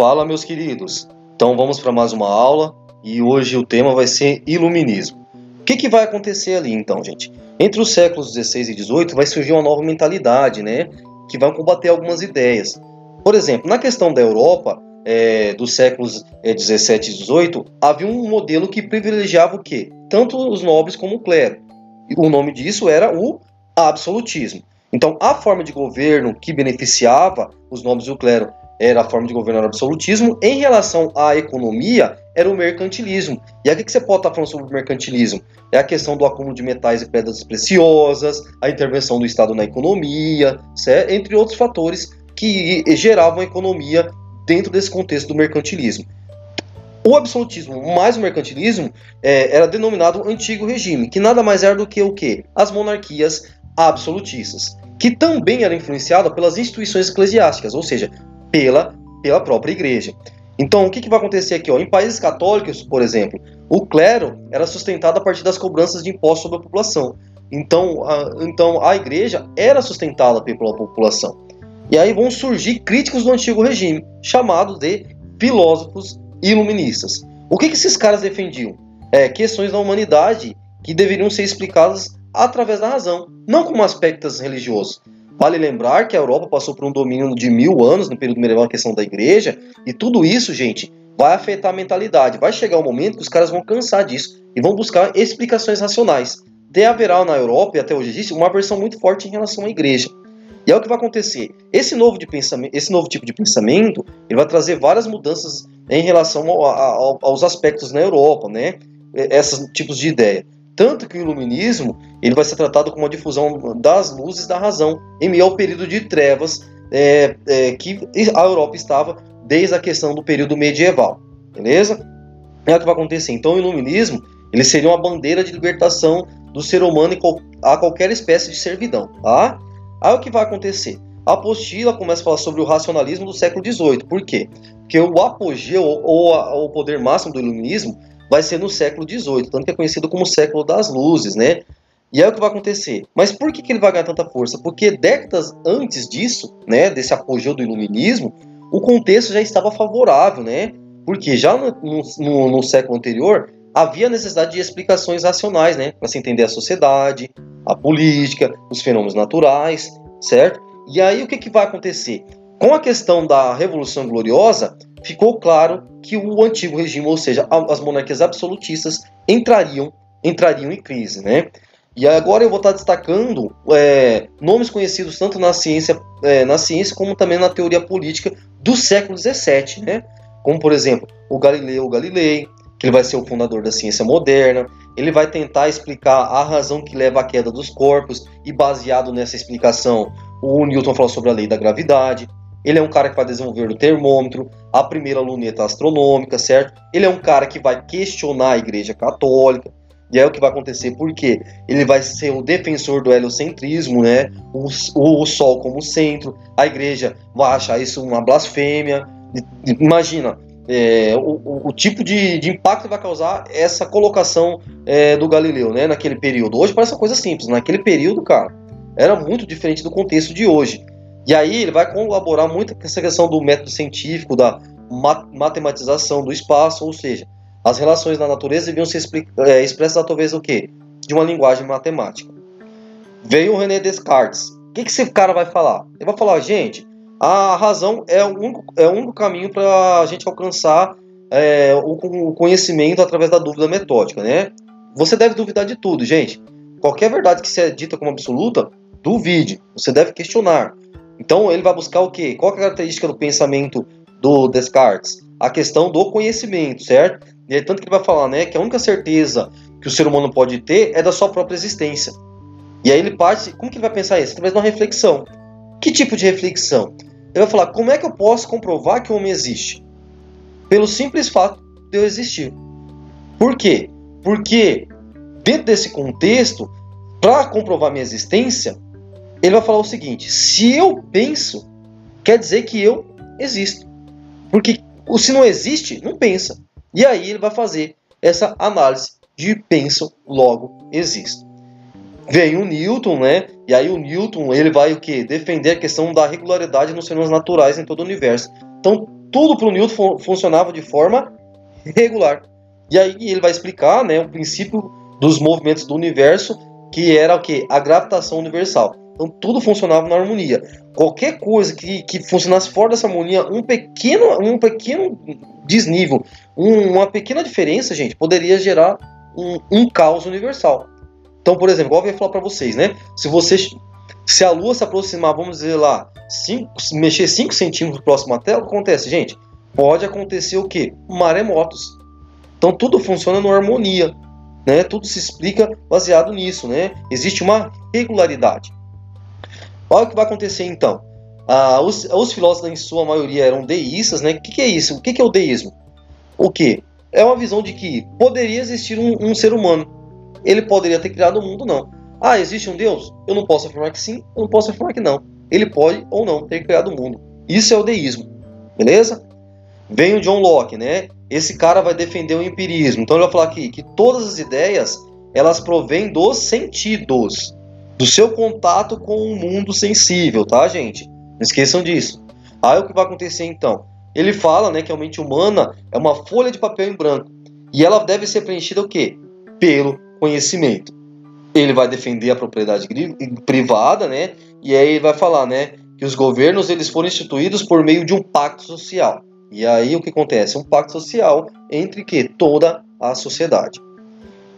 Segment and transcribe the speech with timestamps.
[0.00, 1.06] Fala, meus queridos.
[1.36, 2.74] Então vamos para mais uma aula
[3.04, 5.28] e hoje o tema vai ser iluminismo.
[5.60, 7.30] O que, que vai acontecer ali então, gente?
[7.58, 10.88] Entre os séculos 16 e 18 vai surgir uma nova mentalidade, né?
[11.30, 12.80] Que vai combater algumas ideias.
[13.22, 18.26] Por exemplo, na questão da Europa, é, dos séculos é, 17 e 18, havia um
[18.26, 19.92] modelo que privilegiava o quê?
[20.08, 21.60] Tanto os nobres como o clero.
[22.16, 23.38] O nome disso era o
[23.76, 24.62] absolutismo.
[24.90, 29.26] Então, a forma de governo que beneficiava os nobres e o clero era a forma
[29.26, 30.38] de governo absolutismo.
[30.42, 33.40] Em relação à economia, era o mercantilismo.
[33.62, 35.42] E aqui que você pode estar falando sobre o mercantilismo?
[35.70, 39.64] É a questão do acúmulo de metais e pedras preciosas, a intervenção do Estado na
[39.64, 41.10] economia, certo?
[41.10, 44.10] entre outros fatores que geravam a economia
[44.46, 46.06] dentro desse contexto do mercantilismo.
[47.06, 48.90] O absolutismo mais o mercantilismo
[49.22, 52.44] é, era denominado antigo regime, que nada mais era do que o que?
[52.54, 58.10] As monarquias absolutistas, que também era influenciada pelas instituições eclesiásticas, ou seja,
[58.50, 60.14] pela, pela própria igreja.
[60.58, 61.70] Então, o que, que vai acontecer aqui?
[61.70, 61.78] Ó?
[61.78, 66.42] Em países católicos, por exemplo, o clero era sustentado a partir das cobranças de impostos
[66.42, 67.16] sobre a população.
[67.50, 71.36] Então a, então, a igreja era sustentada pela população.
[71.90, 75.06] E aí vão surgir críticos do antigo regime, chamados de
[75.40, 77.26] filósofos iluministas.
[77.48, 78.78] O que, que esses caras defendiam?
[79.10, 85.00] É, questões da humanidade que deveriam ser explicadas através da razão, não como aspectos religiosos.
[85.40, 88.64] Vale lembrar que a Europa passou por um domínio de mil anos no período medieval,
[88.64, 92.36] a questão da igreja, e tudo isso, gente, vai afetar a mentalidade.
[92.36, 96.42] Vai chegar um momento que os caras vão cansar disso e vão buscar explicações racionais.
[96.68, 99.70] De haverá na Europa, e até hoje existe, uma versão muito forte em relação à
[99.70, 100.10] igreja.
[100.66, 101.48] E é o que vai acontecer.
[101.72, 106.02] Esse novo, de pensamento, esse novo tipo de pensamento ele vai trazer várias mudanças em
[106.02, 108.74] relação ao, ao, aos aspectos na Europa, né?
[109.14, 110.44] Esses tipos de ideia.
[110.80, 114.98] Tanto que o iluminismo ele vai ser tratado como a difusão das luzes da razão
[115.20, 120.14] em meio ao período de trevas é, é, que a Europa estava desde a questão
[120.14, 121.20] do período medieval,
[121.52, 122.00] beleza?
[122.64, 123.30] É o que vai acontecer.
[123.32, 124.22] Então, o iluminismo
[124.54, 127.14] ele seria uma bandeira de libertação do ser humano
[127.62, 129.58] a qualquer espécie de servidão, tá?
[130.02, 130.98] Aí o que vai acontecer?
[131.26, 133.98] A apostila começa a falar sobre o racionalismo do século XVIII.
[134.08, 134.48] Por quê?
[134.80, 138.00] Porque o apogeu ou o poder máximo do iluminismo
[138.30, 141.62] vai ser no século XVIII, tanto que é conhecido como o século das luzes, né?
[142.12, 143.04] E aí o que vai acontecer?
[143.14, 144.58] Mas por que, que ele vai ganhar tanta força?
[144.58, 148.34] Porque décadas antes disso, né, desse apogeu do iluminismo,
[148.72, 150.72] o contexto já estava favorável, né?
[151.04, 156.18] Porque já no, no, no século anterior havia necessidade de explicações racionais, né, para se
[156.18, 157.30] entender a sociedade,
[157.64, 160.60] a política, os fenômenos naturais, certo?
[160.92, 162.24] E aí o que, que vai acontecer?
[162.60, 167.80] Com a questão da Revolução Gloriosa, ficou claro que o antigo regime, ou seja, as
[167.80, 171.48] monarquias absolutistas, entrariam, entrariam em crise, né?
[171.96, 176.94] E agora eu vou estar destacando é, nomes conhecidos tanto na ciência, é, na ciência
[176.94, 180.04] como também na teoria política do século XVII, né?
[180.42, 184.66] Como por exemplo o Galileu Galilei, que ele vai ser o fundador da ciência moderna.
[184.96, 189.36] Ele vai tentar explicar a razão que leva à queda dos corpos e baseado nessa
[189.36, 190.10] explicação,
[190.42, 192.26] o Newton fala sobre a lei da gravidade.
[192.64, 196.80] Ele é um cara que vai desenvolver o termômetro, a primeira luneta astronômica, certo?
[196.92, 199.72] Ele é um cara que vai questionar a Igreja Católica.
[200.12, 204.28] E é o que vai acontecer, porque ele vai ser o defensor do heliocentrismo, né?
[204.52, 204.66] O,
[204.96, 206.36] o, o Sol como centro.
[206.56, 209.06] A igreja vai achar isso uma blasfêmia.
[209.78, 210.36] Imagina
[210.68, 215.72] é, o, o, tipo de, de, impacto que vai causar essa colocação é, do Galileu,
[215.72, 215.86] né?
[215.86, 216.58] Naquele período.
[216.58, 217.48] Hoje parece uma coisa simples.
[217.48, 218.54] Naquele período, cara,
[218.96, 220.84] era muito diferente do contexto de hoje.
[221.30, 224.58] E aí ele vai colaborar muito com essa questão do método científico, da
[225.32, 227.24] matematização do espaço, ou seja,
[227.62, 229.00] as relações na natureza deviam ser
[229.38, 230.68] é, expressas através do quê?
[231.06, 232.34] De uma linguagem matemática.
[233.22, 234.48] Veio o René Descartes.
[234.48, 235.86] O que, que esse cara vai falar?
[236.00, 236.84] Ele vai falar, gente,
[237.20, 240.96] a razão é o único, é o único caminho para a gente alcançar
[241.30, 244.50] é, o, conhecimento através da dúvida metódica, né?
[244.96, 246.42] Você deve duvidar de tudo, gente.
[246.80, 248.68] Qualquer verdade que seja dita como absoluta,
[249.00, 249.62] duvide.
[249.76, 250.74] Você deve questionar.
[251.20, 252.34] Então ele vai buscar o quê?
[252.34, 253.86] Qual é a característica do pensamento
[254.22, 255.18] do Descartes?
[255.38, 257.26] A questão do conhecimento, certo?
[257.48, 259.50] E é tanto que ele vai falar, né, que a única certeza
[259.80, 262.12] que o ser humano pode ter é da sua própria existência.
[262.82, 264.32] E aí ele parte, como que ele vai pensar isso?
[264.32, 265.24] Através de uma reflexão.
[265.80, 266.94] Que tipo de reflexão?
[266.98, 269.84] Ele vai falar, como é que eu posso comprovar que o homem existe?
[270.68, 272.52] Pelo simples fato de eu existir.
[273.38, 273.90] Por quê?
[274.22, 274.86] Porque
[275.44, 276.70] dentro desse contexto,
[277.20, 278.76] para comprovar minha existência,
[279.42, 281.68] ele vai falar o seguinte: se eu penso,
[282.22, 283.04] quer dizer que eu
[283.38, 283.86] existo.
[284.50, 284.80] Porque
[285.18, 286.58] se não existe, não pensa.
[286.94, 291.48] E aí ele vai fazer essa análise de penso, logo existo.
[292.28, 293.46] Vem o Newton, né?
[293.66, 297.32] E aí o Newton ele vai o que defender a questão da regularidade nos fenômenos
[297.32, 298.50] naturais em todo o universo.
[298.78, 301.32] Então tudo para o Newton fun funcionava de forma
[301.96, 302.42] regular.
[302.90, 306.58] E aí ele vai explicar né, o princípio dos movimentos do universo,
[306.92, 307.66] que era o que?
[307.70, 308.94] A gravitação universal.
[309.20, 310.62] Então tudo funcionava na harmonia.
[310.94, 315.18] Qualquer coisa que, que funcionasse fora dessa harmonia, um pequeno, um pequeno
[315.66, 316.24] desnível,
[316.56, 318.96] um, uma pequena diferença, gente, poderia gerar
[319.36, 320.86] um, um caos universal.
[321.42, 322.96] Então, por exemplo, igual eu ia falar para vocês, né?
[323.14, 323.58] Se você
[324.26, 328.50] se a Lua se aproximar, vamos dizer lá, cinco, mexer 5 centímetros próximo à que
[328.50, 329.36] acontece, gente?
[329.74, 330.94] Pode acontecer o quê?
[331.08, 331.98] Maremotos.
[332.56, 334.14] Então tudo funciona numa harmonia,
[334.66, 334.82] né?
[334.82, 336.92] Tudo se explica baseado nisso, né?
[337.10, 338.79] Existe uma regularidade.
[339.90, 341.02] Olha o que vai acontecer então.
[341.48, 344.30] Ah, os, os, filósofos, em sua maioria, eram deístas, né?
[344.30, 344.96] O que, que é isso?
[344.96, 345.72] O que, que, é o deísmo?
[346.38, 346.84] O que?
[347.10, 349.84] É uma visão de que poderia existir um, um ser humano.
[350.44, 351.90] Ele poderia ter criado o mundo, não.
[352.20, 353.12] Ah, existe um Deus?
[353.26, 355.24] Eu não posso afirmar que sim, eu não posso afirmar que não.
[355.50, 357.20] Ele pode ou não ter criado o mundo.
[357.48, 358.30] Isso é o deísmo.
[358.78, 359.26] Beleza?
[359.88, 361.08] Vem o John Locke, né?
[361.28, 363.02] Esse cara vai defender o empirismo.
[363.02, 364.96] Então ele vai falar aqui que todas as ideias
[365.34, 367.58] elas provêm dos sentidos
[368.00, 371.06] do seu contato com o mundo sensível, tá, gente?
[371.06, 372.24] Não esqueçam disso.
[372.62, 373.84] Aí o que vai acontecer então?
[374.14, 377.30] Ele fala, né, que a mente humana é uma folha de papel em branco
[377.70, 379.18] e ela deve ser preenchida o quê?
[379.58, 380.94] Pelo conhecimento.
[381.54, 382.88] Ele vai defender a propriedade
[383.44, 384.30] privada, né?
[384.62, 388.14] E aí ele vai falar, né, que os governos eles foram instituídos por meio de
[388.14, 389.22] um pacto social.
[389.52, 390.56] E aí o que acontece?
[390.56, 393.78] Um pacto social entre que toda a sociedade.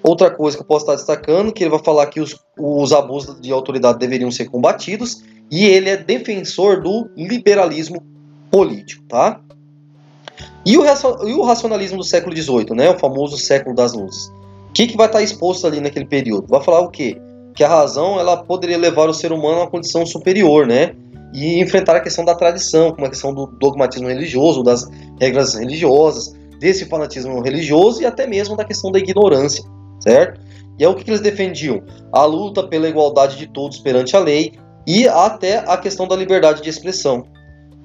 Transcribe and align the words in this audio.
Outra 0.03 0.31
coisa 0.31 0.57
que 0.57 0.63
eu 0.63 0.67
posso 0.67 0.85
estar 0.85 0.97
destacando, 0.97 1.53
que 1.53 1.63
ele 1.63 1.71
vai 1.71 1.79
falar 1.79 2.07
que 2.07 2.21
os, 2.21 2.37
os 2.59 2.93
abusos 2.93 3.41
de 3.41 3.53
autoridade 3.53 3.99
deveriam 3.99 4.31
ser 4.31 4.47
combatidos, 4.47 5.23
e 5.51 5.65
ele 5.65 5.89
é 5.89 5.97
defensor 5.97 6.83
do 6.83 7.09
liberalismo 7.17 8.03
político, 8.51 9.05
tá? 9.09 9.41
E 10.67 10.77
o, 10.77 10.85
e 11.27 11.35
o 11.35 11.43
racionalismo 11.43 11.99
do 11.99 12.05
século 12.05 12.37
XVIII, 12.37 12.75
né? 12.75 12.91
O 12.91 12.99
famoso 12.99 13.37
século 13.37 13.77
das 13.77 13.93
luzes. 13.93 14.27
O 14.69 14.73
que, 14.73 14.89
que 14.89 14.97
vai 14.97 15.07
estar 15.07 15.23
exposto 15.23 15.67
ali 15.67 15.81
naquele 15.81 16.07
período? 16.07 16.49
Vai 16.49 16.63
falar 16.63 16.81
o 16.81 16.89
quê? 16.89 17.21
Que 17.55 17.63
a 17.63 17.69
razão 17.69 18.19
ela 18.19 18.39
poderia 18.39 18.79
levar 18.79 19.09
o 19.09 19.15
ser 19.15 19.31
humano 19.31 19.59
a 19.59 19.61
uma 19.63 19.71
condição 19.71 20.05
superior, 20.05 20.67
né? 20.67 20.97
E 21.33 21.61
enfrentar 21.61 21.97
a 21.97 22.01
questão 22.01 22.25
da 22.25 22.35
tradição, 22.35 22.91
como 22.93 23.07
a 23.07 23.11
questão 23.11 23.33
do 23.33 23.47
dogmatismo 23.47 24.09
religioso, 24.09 24.63
das 24.63 24.89
regras 25.21 25.55
religiosas, 25.55 26.35
desse 26.59 26.87
fanatismo 26.87 27.41
religioso 27.41 28.03
e 28.03 28.07
até 28.07 28.27
mesmo 28.27 28.57
da 28.57 28.65
questão 28.65 28.91
da 28.91 28.99
ignorância 28.99 29.63
certo? 30.03 30.41
E 30.79 30.85
é 30.85 30.89
o 30.89 30.95
que, 30.95 31.09
eles 31.09 31.21
defendiam? 31.21 31.83
A 32.13 32.25
luta 32.25 32.67
pela 32.67 32.89
igualdade 32.89 33.37
de 33.37 33.47
todos 33.47 33.79
perante 33.79 34.17
a 34.17 34.21
lei 34.21 34.53
e 34.87 35.07
até 35.07 35.59
a 35.59 35.77
questão 35.77 36.09
da 36.09 36.17
liberdade 36.17 36.63
de 36.63 36.69
expressão. 36.69 37.25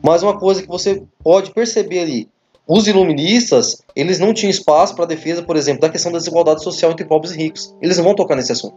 Mas 0.03 0.23
uma 0.23 0.37
coisa 0.37 0.61
que 0.61 0.67
você 0.67 1.03
pode 1.23 1.51
perceber 1.51 1.99
ali, 1.99 2.29
os 2.67 2.87
iluministas, 2.87 3.81
eles 3.95 4.19
não 4.19 4.33
tinham 4.33 4.49
espaço 4.49 4.95
para 4.95 5.05
defesa, 5.05 5.41
por 5.41 5.55
exemplo, 5.55 5.81
da 5.81 5.89
questão 5.89 6.11
da 6.11 6.17
desigualdade 6.17 6.63
social 6.63 6.91
entre 6.91 7.05
pobres 7.05 7.33
e 7.33 7.37
ricos. 7.37 7.73
Eles 7.81 7.97
não 7.97 8.03
vão 8.03 8.15
tocar 8.15 8.35
nesse 8.35 8.51
assunto. 8.51 8.75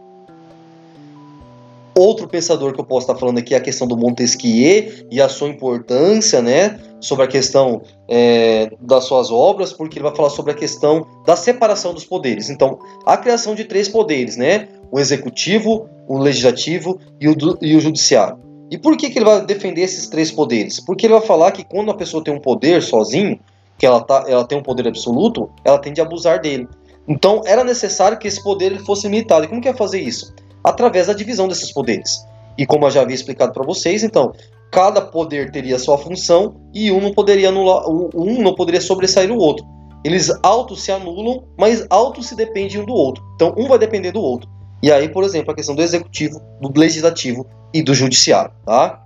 Outro 1.97 2.27
pensador 2.27 2.73
que 2.73 2.79
eu 2.79 2.85
posso 2.85 3.05
estar 3.05 3.19
falando 3.19 3.39
aqui 3.39 3.53
é 3.53 3.57
a 3.57 3.61
questão 3.61 3.85
do 3.85 3.97
Montesquieu 3.97 5.07
e 5.11 5.21
a 5.21 5.27
sua 5.27 5.49
importância, 5.49 6.41
né, 6.41 6.79
sobre 7.01 7.25
a 7.25 7.27
questão 7.27 7.81
é, 8.07 8.71
das 8.79 9.03
suas 9.03 9.29
obras, 9.29 9.73
porque 9.73 9.97
ele 9.97 10.03
vai 10.03 10.15
falar 10.15 10.29
sobre 10.29 10.51
a 10.51 10.55
questão 10.55 11.05
da 11.25 11.35
separação 11.35 11.93
dos 11.93 12.05
poderes. 12.05 12.49
Então, 12.49 12.79
a 13.05 13.17
criação 13.17 13.53
de 13.53 13.65
três 13.65 13.89
poderes, 13.89 14.37
né, 14.37 14.69
o 14.91 14.99
executivo, 14.99 15.89
o 16.07 16.17
legislativo 16.17 16.99
e 17.19 17.27
o, 17.27 17.35
e 17.61 17.75
o 17.75 17.81
judiciário. 17.81 18.37
E 18.69 18.77
por 18.77 18.95
que, 18.95 19.09
que 19.09 19.19
ele 19.19 19.25
vai 19.25 19.45
defender 19.45 19.81
esses 19.81 20.07
três 20.07 20.31
poderes? 20.31 20.79
Porque 20.79 21.05
ele 21.05 21.13
vai 21.13 21.21
falar 21.21 21.51
que 21.51 21.65
quando 21.65 21.91
a 21.91 21.95
pessoa 21.95 22.23
tem 22.23 22.33
um 22.33 22.39
poder 22.39 22.81
sozinho, 22.81 23.37
que 23.77 23.85
ela, 23.85 23.99
tá, 23.99 24.23
ela 24.27 24.45
tem 24.45 24.57
um 24.57 24.63
poder 24.63 24.87
absoluto, 24.87 25.49
ela 25.65 25.79
tende 25.79 25.99
a 25.99 26.05
abusar 26.05 26.39
dele. 26.39 26.67
Então, 27.07 27.41
era 27.45 27.63
necessário 27.63 28.17
que 28.17 28.27
esse 28.27 28.41
poder 28.41 28.67
ele 28.67 28.79
fosse 28.79 29.07
limitado. 29.07 29.43
E 29.43 29.47
como 29.47 29.59
que 29.59 29.67
é 29.67 29.73
fazer 29.73 29.99
isso? 29.99 30.33
através 30.63 31.07
da 31.07 31.13
divisão 31.13 31.47
desses 31.47 31.71
poderes. 31.71 32.25
E 32.57 32.65
como 32.65 32.85
eu 32.85 32.91
já 32.91 33.01
havia 33.01 33.15
explicado 33.15 33.53
para 33.53 33.63
vocês, 33.63 34.03
então, 34.03 34.33
cada 34.71 35.01
poder 35.01 35.51
teria 35.51 35.77
sua 35.77 35.97
função 35.97 36.55
e 36.73 36.91
um 36.91 37.01
não 37.01 37.13
poderia 37.13 37.49
anular, 37.49 37.83
um 37.89 38.41
não 38.41 38.55
poderia 38.55 38.79
sobressair 38.79 39.31
o 39.31 39.37
outro. 39.37 39.65
Eles 40.03 40.31
auto 40.41 40.75
se 40.75 40.91
anulam, 40.91 41.43
mas 41.57 41.85
auto 41.89 42.23
se 42.23 42.35
dependem 42.35 42.79
um 42.79 42.85
do 42.85 42.93
outro. 42.93 43.23
Então, 43.35 43.53
um 43.57 43.67
vai 43.67 43.77
depender 43.77 44.11
do 44.11 44.21
outro. 44.21 44.49
E 44.81 44.91
aí, 44.91 45.09
por 45.09 45.23
exemplo, 45.23 45.51
a 45.51 45.55
questão 45.55 45.75
do 45.75 45.81
executivo, 45.81 46.41
do 46.59 46.71
legislativo 46.75 47.45
e 47.71 47.83
do 47.83 47.93
judiciário, 47.93 48.51
tá? 48.65 49.03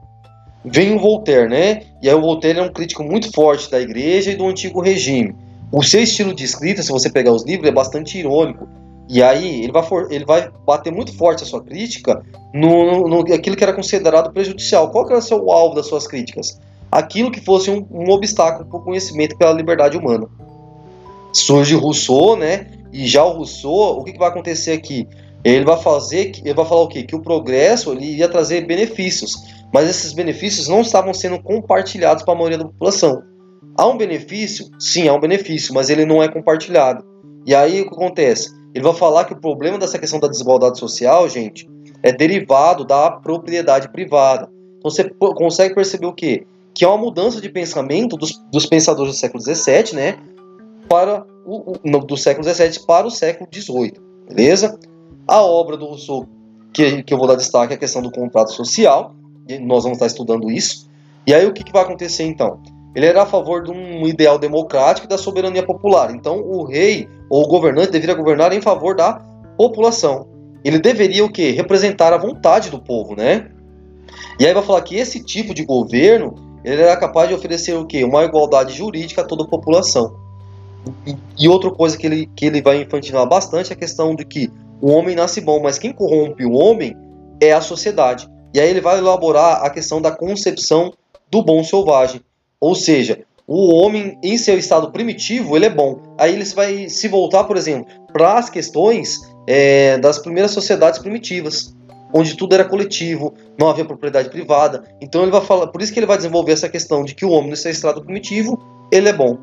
Vem 0.64 0.96
o 0.96 1.00
Voltaire, 1.00 1.50
né? 1.50 1.82
E 2.02 2.08
aí 2.08 2.16
o 2.16 2.22
Voltaire 2.22 2.60
é 2.60 2.62
um 2.62 2.72
crítico 2.72 3.04
muito 3.04 3.32
forte 3.34 3.70
da 3.70 3.80
igreja 3.80 4.32
e 4.32 4.36
do 4.36 4.48
antigo 4.48 4.82
regime. 4.82 5.36
O 5.72 5.84
seu 5.84 6.02
estilo 6.02 6.34
de 6.34 6.46
escrita, 6.46 6.82
se 6.82 6.92
você 6.92 7.10
pegar 7.10 7.34
os 7.34 7.44
livros, 7.44 7.68
é 7.68 7.72
bastante 7.72 8.18
irônico. 8.18 8.68
E 9.08 9.22
aí 9.22 9.64
ele 9.64 9.72
vai, 9.72 9.84
for, 9.84 10.12
ele 10.12 10.26
vai 10.26 10.50
bater 10.66 10.92
muito 10.92 11.16
forte 11.16 11.44
a 11.44 11.46
sua 11.46 11.64
crítica 11.64 12.24
no, 12.54 13.08
no, 13.08 13.08
no 13.08 13.34
aquilo 13.34 13.56
que 13.56 13.64
era 13.64 13.74
considerado 13.74 14.34
prejudicial. 14.34 14.90
Qual 14.90 15.06
que 15.06 15.12
era 15.12 15.20
o 15.20 15.24
seu 15.24 15.52
alvo 15.52 15.76
das 15.76 15.88
suas 15.88 16.08
críticas? 16.08 16.60
Aquilo 16.92 17.32
que 17.32 17.40
fosse 17.40 17.70
um, 17.70 17.86
um 17.92 18.10
obstáculo 18.10 18.68
para 18.68 18.80
o 18.80 18.84
conhecimento 18.84 19.38
pela 19.38 19.52
liberdade 19.52 19.98
humana. 19.98 20.28
Surge 21.32 21.76
Rousseau, 21.76 22.36
né? 22.36 22.68
E 22.92 23.06
já 23.06 23.24
o 23.24 23.34
Rousseau, 23.34 24.00
o 24.00 24.04
que, 24.04 24.14
que 24.14 24.20
vai 24.20 24.30
acontecer 24.30 24.72
aqui? 24.72 25.08
Ele 25.44 25.66
vai 25.66 25.78
fazer, 25.78 26.32
ele 26.44 26.54
vai 26.54 26.66
falar 26.66 26.82
o 26.82 26.88
quê? 26.88 27.04
Que 27.04 27.16
o 27.16 27.22
progresso 27.22 27.92
ele 27.92 28.16
ia 28.16 28.28
trazer 28.28 28.66
benefícios, 28.66 29.36
mas 29.72 29.88
esses 29.88 30.14
benefícios 30.14 30.68
não 30.68 30.82
estavam 30.82 31.14
sendo 31.14 31.40
compartilhados 31.40 32.24
para 32.24 32.34
a 32.34 32.38
maioria 32.38 32.58
da 32.58 32.66
população. 32.66 33.22
Há 33.78 33.86
um 33.86 33.98
benefício? 33.98 34.66
Sim, 34.80 35.08
há 35.08 35.14
um 35.14 35.20
benefício, 35.20 35.74
mas 35.74 35.90
ele 35.90 36.06
não 36.06 36.24
é 36.24 36.28
compartilhado. 36.28 37.06
E 37.46 37.54
aí 37.54 37.82
o 37.82 37.90
que 37.90 37.96
acontece? 37.96 38.50
Ele 38.76 38.84
vai 38.84 38.94
falar 38.94 39.24
que 39.24 39.32
o 39.32 39.38
problema 39.38 39.78
dessa 39.78 39.98
questão 39.98 40.20
da 40.20 40.28
desigualdade 40.28 40.78
social, 40.78 41.30
gente, 41.30 41.66
é 42.04 42.12
derivado 42.12 42.84
da 42.84 43.10
propriedade 43.10 43.88
privada. 43.88 44.50
Então 44.78 44.92
você 44.92 45.10
consegue 45.18 45.74
perceber 45.74 46.08
o 46.08 46.14
quê? 46.14 46.46
Que 46.74 46.84
é 46.84 46.88
uma 46.88 46.98
mudança 46.98 47.40
de 47.40 47.48
pensamento 47.48 48.18
dos, 48.18 48.38
dos 48.52 48.66
pensadores 48.66 49.14
do 49.14 49.18
século 49.18 49.42
XVII, 49.42 49.96
né? 49.96 50.18
Para 50.90 51.26
o, 51.46 51.78
o, 51.82 52.00
do 52.00 52.18
século 52.18 52.44
XVII 52.44 52.86
para 52.86 53.08
o 53.08 53.10
século 53.10 53.50
XVIII, 53.50 53.94
beleza? 54.28 54.78
A 55.26 55.42
obra 55.42 55.78
do 55.78 55.86
Rousseau, 55.86 56.28
que, 56.74 57.02
que 57.02 57.14
eu 57.14 57.18
vou 57.18 57.28
dar 57.28 57.36
destaque, 57.36 57.72
é 57.72 57.78
a 57.78 57.80
questão 57.80 58.02
do 58.02 58.12
contrato 58.12 58.52
social, 58.52 59.16
nós 59.62 59.84
vamos 59.84 59.96
estar 59.96 60.08
estudando 60.08 60.52
isso. 60.52 60.90
E 61.26 61.34
aí 61.34 61.46
o 61.46 61.54
que, 61.54 61.64
que 61.64 61.72
vai 61.72 61.84
acontecer 61.84 62.26
então? 62.26 62.60
Ele 62.96 63.06
era 63.06 63.24
a 63.24 63.26
favor 63.26 63.64
de 63.64 63.72
um 63.72 64.08
ideal 64.08 64.40
democrático 64.40 65.06
e 65.06 65.10
da 65.10 65.18
soberania 65.18 65.66
popular. 65.66 66.16
Então, 66.16 66.40
o 66.40 66.64
rei 66.64 67.10
ou 67.30 67.44
o 67.44 67.48
governante 67.48 67.92
deveria 67.92 68.16
governar 68.16 68.54
em 68.54 68.62
favor 68.62 68.96
da 68.96 69.22
população. 69.58 70.28
Ele 70.64 70.80
deveria 70.80 71.24
o 71.24 71.32
quê? 71.32 71.52
Representar 71.52 72.14
a 72.14 72.18
vontade 72.18 72.70
do 72.70 72.80
povo, 72.80 73.16
né? 73.16 73.50
E 74.40 74.46
aí 74.46 74.54
vai 74.54 74.64
falar 74.64 74.82
que 74.82 74.96
esse 74.96 75.24
tipo 75.24 75.54
de 75.54 75.64
governo 75.64 76.36
ele 76.64 76.82
era 76.82 76.98
capaz 76.98 77.30
de 77.30 77.36
oferecer 77.36 77.76
o 77.76 77.86
quê? 77.86 78.04
Uma 78.04 78.24
igualdade 78.24 78.74
jurídica 78.74 79.22
a 79.22 79.26
toda 79.26 79.44
a 79.44 79.48
população. 79.48 80.16
E, 81.38 81.48
outra 81.48 81.72
coisa 81.72 81.98
que 81.98 82.06
ele, 82.06 82.30
que 82.36 82.46
ele 82.46 82.62
vai 82.62 82.82
infantilar 82.82 83.28
bastante 83.28 83.72
é 83.72 83.76
a 83.76 83.78
questão 83.78 84.16
de 84.16 84.26
que 84.26 84.52
o 84.82 84.92
homem 84.92 85.16
nasce 85.16 85.42
bom, 85.42 85.62
mas 85.62 85.78
quem 85.78 85.94
corrompe 85.94 86.46
o 86.46 86.54
homem 86.54 86.96
é 87.40 87.54
a 87.54 87.62
sociedade. 87.62 88.28
E 88.54 88.60
aí 88.60 88.70
ele 88.70 88.82
vai 88.82 88.98
elaborar 88.98 89.64
a 89.64 89.70
questão 89.70 90.02
da 90.02 90.12
concepção 90.12 90.94
do 91.30 91.44
bom 91.44 91.64
selvagem. 91.64 92.22
Ou 92.66 92.74
seja, 92.74 93.20
o 93.46 93.76
homem 93.76 94.18
em 94.24 94.40
seu 94.40 94.58
estado 94.58 94.92
primitivo 94.92 95.56
ele 95.56 95.68
é 95.68 95.70
bom. 95.70 96.00
Aí 96.18 96.34
ele 96.34 96.44
vai 96.46 96.90
se 96.90 97.08
voltar, 97.08 97.44
por 97.44 97.58
exemplo, 97.58 97.86
para 98.12 98.40
as 98.40 98.50
questões 98.50 99.20
é, 99.46 100.00
das 100.00 100.18
primeiras 100.18 100.50
sociedades 100.50 101.00
primitivas, 101.00 101.76
onde 102.12 102.36
tudo 102.36 102.56
era 102.56 102.66
coletivo, 102.66 103.36
não 103.56 103.70
havia 103.70 103.86
propriedade 103.86 104.30
privada. 104.30 104.84
Então 105.00 105.22
ele 105.22 105.30
vai 105.30 105.42
falar, 105.42 105.68
por 105.68 105.80
isso 105.80 105.94
que 105.94 106.00
ele 106.00 106.08
vai 106.08 106.18
desenvolver 106.18 106.54
essa 106.54 106.68
questão 106.68 107.06
de 107.06 107.14
que 107.14 107.24
o 107.24 107.30
homem 107.30 107.52
no 107.52 107.56
seu 107.56 107.70
estado 107.70 108.02
primitivo 108.02 108.60
ele 108.92 109.10
é 109.10 109.14
bom. 109.14 109.38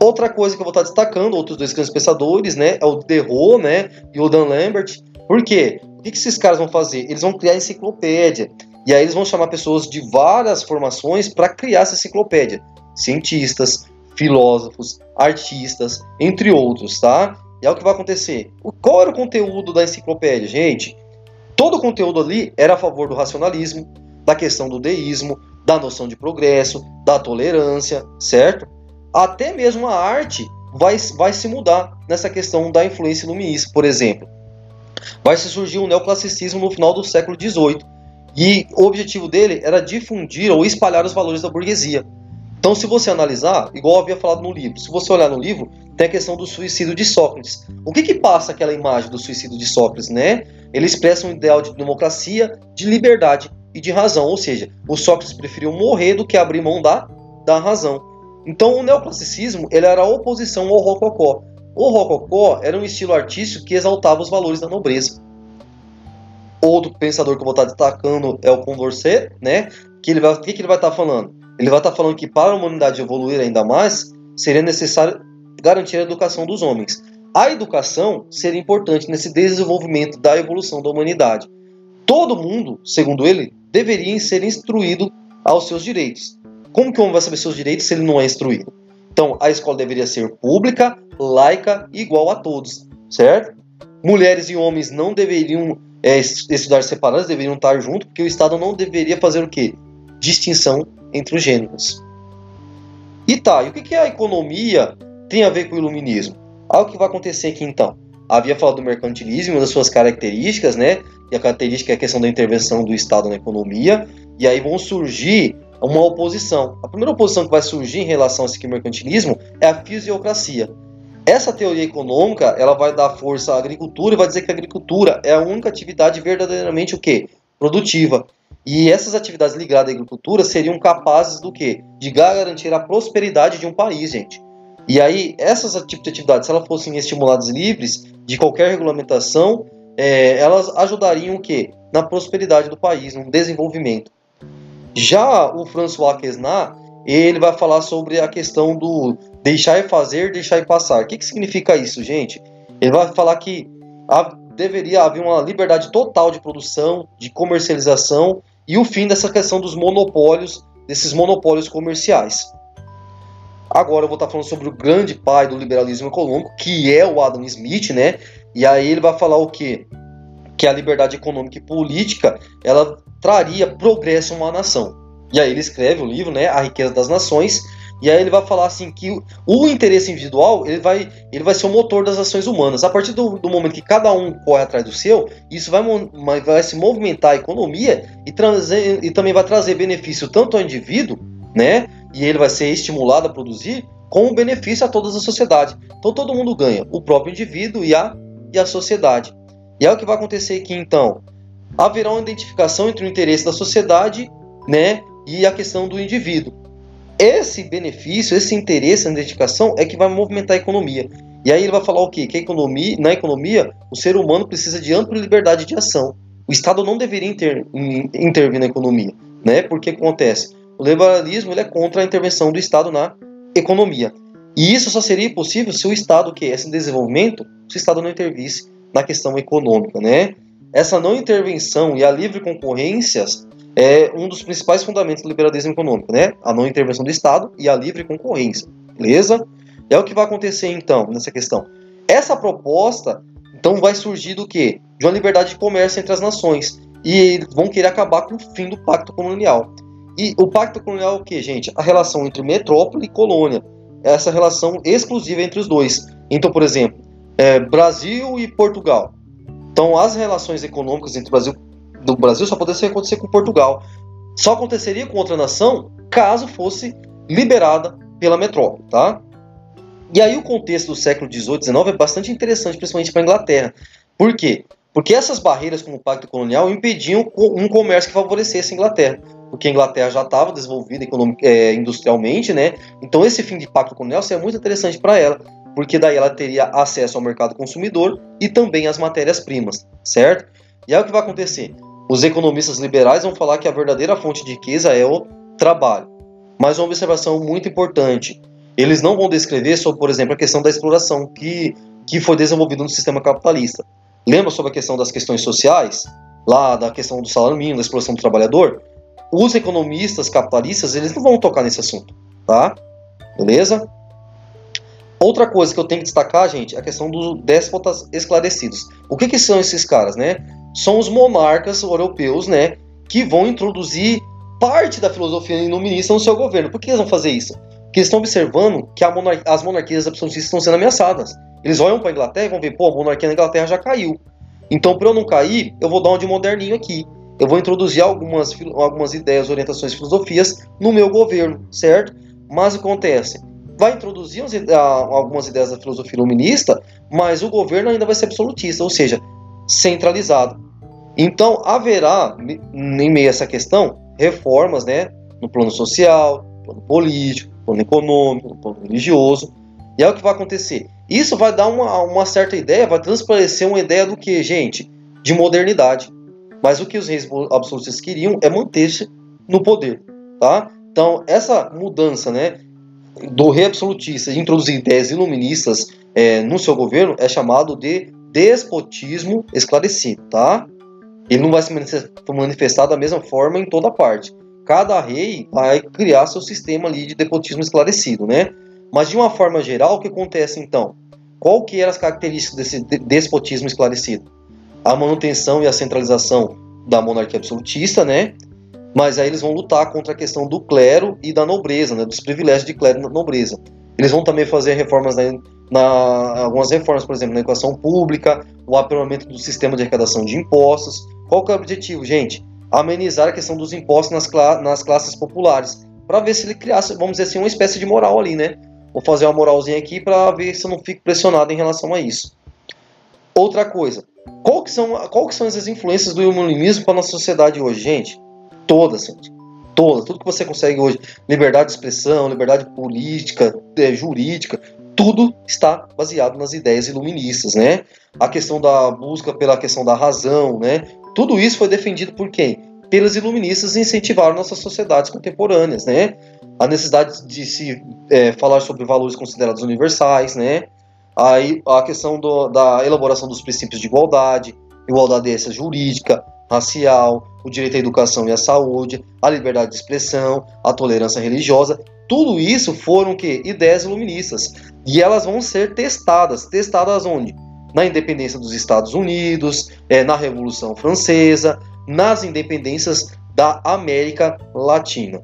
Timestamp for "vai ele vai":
180.78-181.54